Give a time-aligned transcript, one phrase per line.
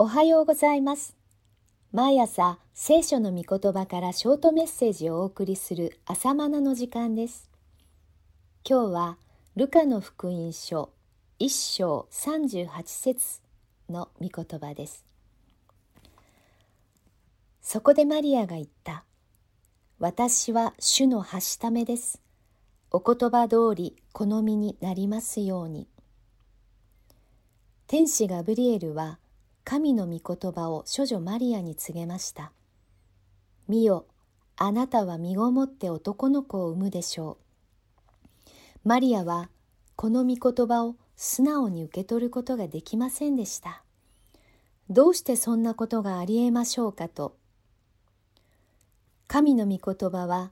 [0.00, 1.16] おはようございます。
[1.90, 7.50] 毎朝聖書の御言葉からショートメッセージをお送りする朝マナの時間です。
[8.64, 9.18] 今日は
[9.56, 10.92] ルカの福音書
[11.40, 13.40] 1章38節
[13.90, 15.04] の御言葉です。
[17.60, 19.02] そこでマリアが言った。
[19.98, 22.22] 私は主のはしためです。
[22.92, 25.88] お言葉通り好みになりますように。
[27.88, 29.18] 天使ガブリエルは
[29.70, 32.52] 神の御言葉を処女マリアに告げました。
[33.68, 34.06] 見よ、
[34.56, 37.36] あなたは身ごもって男の子を産むでしょ
[38.48, 38.56] う。
[38.88, 39.50] マリアは
[39.94, 43.82] この御言葉を素直に受け取ることができませんでした。
[44.88, 47.36] どうしてそんなことがありえましょうかと。
[49.26, 50.50] 神の御言葉は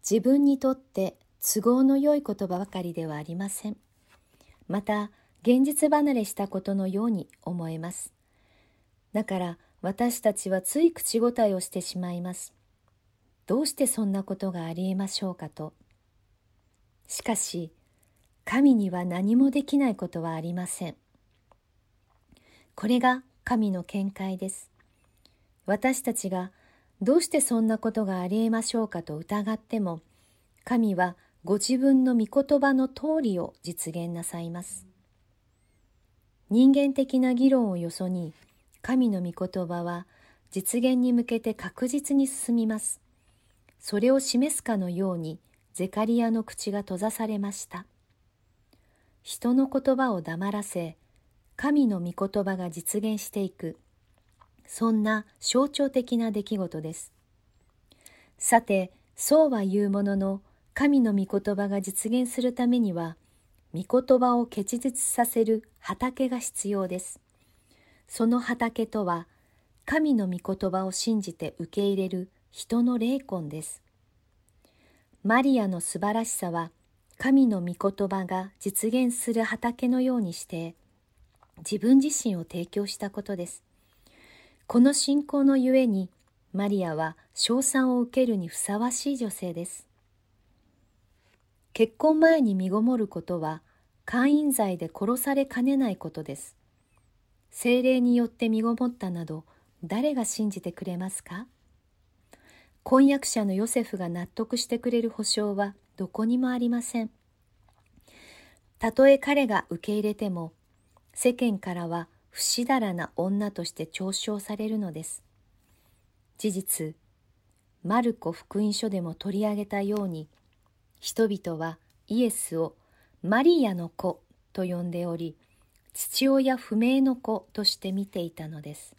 [0.00, 3.76] 自分にとって都合の良い言葉ばかりではありません。
[4.66, 5.10] また、
[5.42, 8.15] 現実離れしたことのように思えます。
[9.12, 12.54] だから私たちはつい口答えをしてしまいます。
[13.46, 15.72] どうしてそんなことがありえましょうかと。
[17.06, 17.70] しかし、
[18.44, 20.96] 神には何もできないことはありません。
[22.74, 24.70] これが神の見解です。
[25.66, 26.50] 私たちが
[27.00, 30.00] どうしてそんなことがありえましょうかと疑っても、
[30.64, 34.86] 神はご自分の御言葉の通りを実現なさいます。
[36.50, 38.32] 人間的な議論をよそに、
[38.86, 40.06] 神の御言葉は
[40.52, 43.00] 実現に向けて確実に進みます。
[43.80, 45.40] それを示すかのように、
[45.74, 47.84] ゼカリアの口が閉ざされました。
[49.24, 50.96] 人の言葉を黙らせ、
[51.56, 53.76] 神の御言葉が実現していく、
[54.68, 57.12] そんな象徴的な出来事です。
[58.38, 60.42] さて、そうは言うものの、
[60.74, 63.16] 神の御言葉が実現するためには、
[63.74, 67.25] 御言葉を結実させる畑が必要です。
[68.08, 69.26] その畑とは、
[69.84, 73.82] 神の御言葉を信じて受け入れる人の霊魂です。
[75.22, 76.70] マリアの素晴らしさは、
[77.18, 80.74] 神の御言葉が実現する畑のようにして、
[81.58, 83.62] 自分自身を提供したことです。
[84.66, 86.10] この信仰のゆえに、
[86.52, 89.86] マリアは称賛を受けるにふさわしい女性です。
[91.72, 93.62] 結婚前に身ごもることは、
[94.04, 96.56] 姦淫罪で殺されかねないことです。
[97.58, 99.46] 精霊によって身ごもったなど、
[99.82, 101.46] 誰が信じてくれますか？
[102.82, 107.10] 婚約者のヨセフが納得してくれる保証はどこにもありません。
[108.78, 110.52] たとえ彼が受け入れても、
[111.14, 115.22] 世間からは不死だらな女として嘲笑されるのです。
[116.36, 116.94] 事実、
[117.82, 120.28] マルコ福音書でも取り上げたように、
[121.00, 122.76] 人々はイエスを
[123.22, 124.20] マリアの子
[124.52, 125.38] と呼んでおり、
[125.98, 128.94] 父親不明の子として見ていたのです。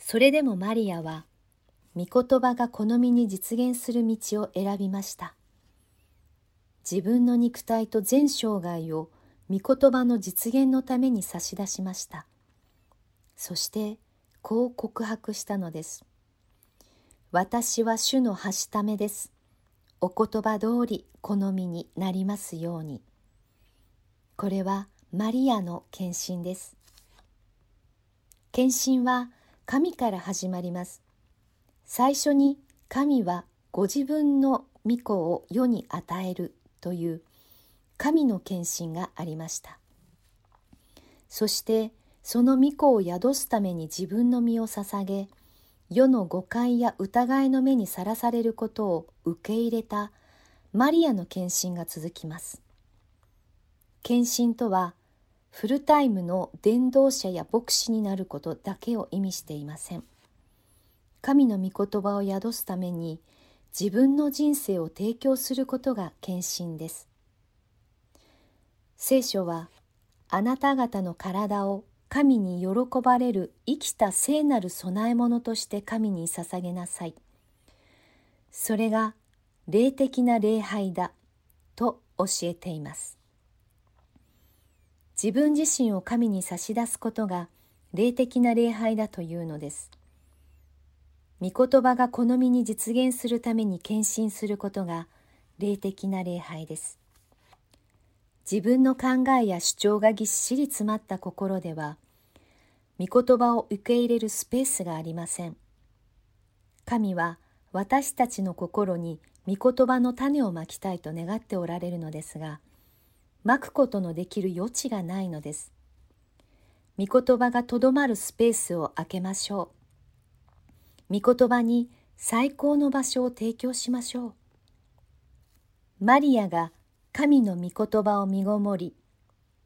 [0.00, 1.26] それでもマリアは、
[1.94, 5.36] 御言葉が好みに実現する道を選びました。
[6.90, 9.08] 自分の肉体と全生涯を
[9.48, 12.26] 御言葉の実現のために差し出しました。
[13.36, 13.98] そして、
[14.42, 16.04] こう告白したのです。
[17.30, 19.30] 私は主のはしためです。
[20.00, 23.00] お言葉通り好みになりますように。
[24.36, 26.76] これはマリアの献身です。
[28.52, 29.30] 献身は
[29.64, 31.00] 神から始まります。
[31.86, 32.58] 最初に
[32.90, 37.22] 神はご自分の御子を世に与えるという
[37.96, 39.78] 神の献身がありました。
[41.30, 45.28] そしてその御子を宿すために自分の身を捧げ、
[45.88, 50.12] 世の誤解や疑いの目にさらされることを受け入れた
[50.74, 52.60] マリアの献身が続きます。
[54.02, 54.94] 献身とは、
[55.58, 60.04] フルタイムの伝道者や牧師になることだけを意味していません。
[61.22, 63.22] 神の御言葉を宿すために
[63.72, 67.08] 自分の人生を提供することが献身です。
[68.98, 69.70] 聖書は、
[70.28, 77.14] あなた方の体を神に喜ばれる生きた聖なる供え物として神に捧げなさい。
[78.50, 79.14] それが
[79.68, 81.12] 霊的な礼拝だ
[81.76, 83.15] と教えています。
[85.20, 87.48] 自分自身を神に差し出すことが
[87.94, 89.90] 霊的な礼拝だというのです。
[91.40, 95.08] 御言葉が好みに実現するために献身することが
[95.58, 96.98] 霊的な礼拝です。
[98.50, 101.96] 自分の考えや主張がぎっしり詰まった心では、
[102.98, 105.56] 御言葉を受け入れるスペースがありません。
[106.84, 107.38] 神は
[107.72, 112.60] 私たちの心に御言葉の種をまきたいと願っておられるのですが、
[113.46, 115.72] まくことのできる余地がないのです。
[116.98, 119.70] 御言葉がとどまるスペースを空けましょ
[121.08, 121.20] う。
[121.20, 124.34] 御言葉に最高の場所を提供しましょ
[126.00, 126.04] う。
[126.04, 126.72] マリアが
[127.12, 128.96] 神の御言葉を身ごもり、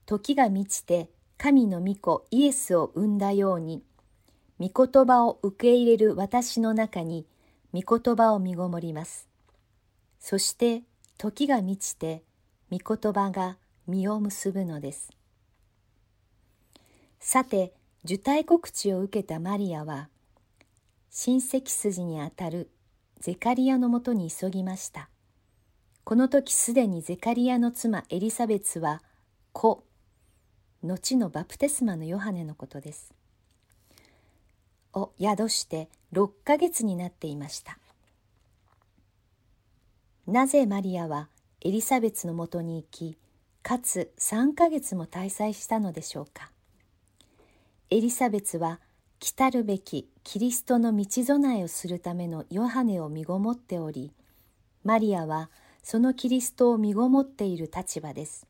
[0.04, 3.82] 時が満ちて神の御子イエスを生んだように、
[4.60, 7.24] 御言葉を受け入れる私の中に
[7.72, 9.26] 御言葉を身ごもります。
[10.18, 10.82] そして
[11.16, 12.22] 時が満ちて
[12.70, 13.56] 御言葉が
[13.90, 15.10] 実を結ぶのです。
[17.18, 20.08] さて、受胎告知を受けたマリアは、
[21.10, 22.70] 親戚筋にあたる
[23.18, 25.10] ゼカリアのもとに急ぎました。
[26.04, 29.02] この時すでにゼカリアの妻エリザベツは
[29.52, 29.84] 子、
[30.82, 33.12] 後のバプテスマのヨハネのことです。
[34.94, 37.78] を宿して6ヶ月になっていました。
[40.26, 41.28] なぜマリアは
[41.60, 43.18] エリザベツのもとに行き、
[43.62, 46.50] かつ3ヶ月も滞在したのでしょうか。
[47.90, 48.80] エリザベツは
[49.18, 54.12] 来たるべきキリストの道備えをするためのヨハネを身ごもっており、
[54.82, 55.50] マリアは
[55.82, 58.46] そのキリストを身ごもっている立場です。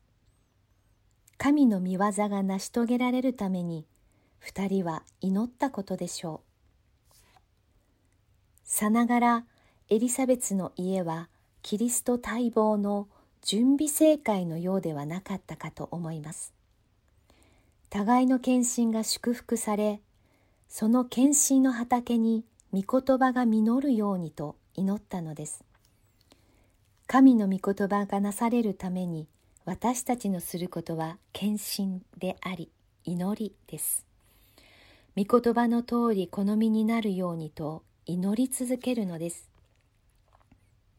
[1.37, 1.99] 神の御業
[2.29, 3.85] が成し遂げられるために、
[4.39, 6.51] 二人は祈ったことでしょう。
[8.63, 9.45] さながら
[9.89, 11.27] エリザベツの家は
[11.61, 13.09] キリスト待望の
[13.41, 16.53] 準備正解のようではなかったかと思います。
[17.89, 19.99] 互いの献身が祝福され、
[20.69, 25.63] その献身の畑に御言葉が実るようにと祈ったのです。
[27.07, 29.27] 神の御言葉がなされるために
[29.65, 32.71] 私たちのすることは献身であり
[33.03, 34.05] 祈りです。
[35.17, 39.49] 御言葉の通り好みになるようにと祈り続けるのです。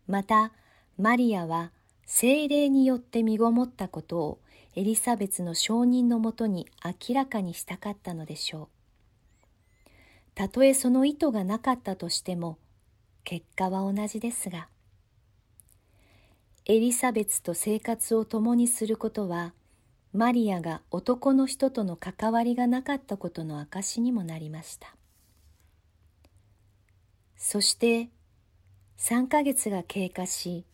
[0.06, 0.52] また、
[0.98, 1.70] マリアは
[2.04, 4.38] 精霊によって身ごもったことを
[4.74, 8.68] エリザベスの証人のもとに明らかにしたかったのでしょう。
[10.34, 12.58] たとえその意図がなかったとしても、
[13.24, 14.68] 結果は同じですが、
[16.64, 19.52] エリザベスと生活を共にすることは、
[20.12, 24.94] マリアが男の人との関わりがなかったことの証にもなりました。
[27.36, 28.08] そして
[28.98, 30.64] 3ヶ月が経過し、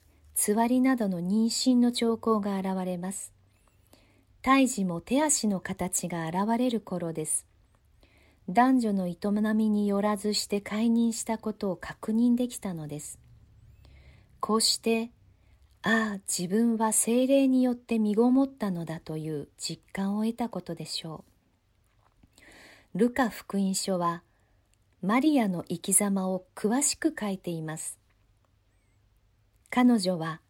[0.40, 3.32] つわりなどの妊娠の兆候が現れます。
[4.40, 7.44] 胎児も手足の形が現れる頃です。
[8.49, 9.17] 男女の営
[9.52, 13.19] みによらずして解任したことを確認できたのです。
[14.38, 15.11] こうして
[15.82, 21.25] ああ自分は精霊によって身ごもったのだという実感を得たことでしょ
[22.94, 24.23] うルカ福音書は
[25.02, 27.99] マリアの生き様を詳しく書いています
[29.70, 30.40] 彼女は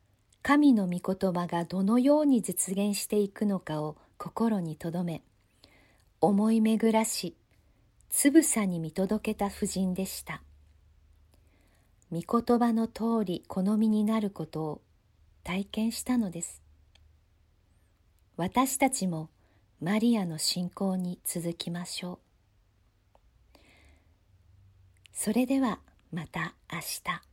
[0.43, 5.23] 神の御言葉がどのように実現していくのかを心に留め
[6.21, 7.37] 思い巡らし
[8.11, 10.43] つぶさに見届けた婦人でした。
[12.11, 14.81] 御言葉の通り好みになることを
[15.45, 16.63] 体験したのです。
[18.37, 19.29] 私たちも
[19.81, 22.19] マリアの信仰に続きましょ
[23.55, 23.59] う。
[25.13, 25.81] それでは
[26.13, 27.28] また明日。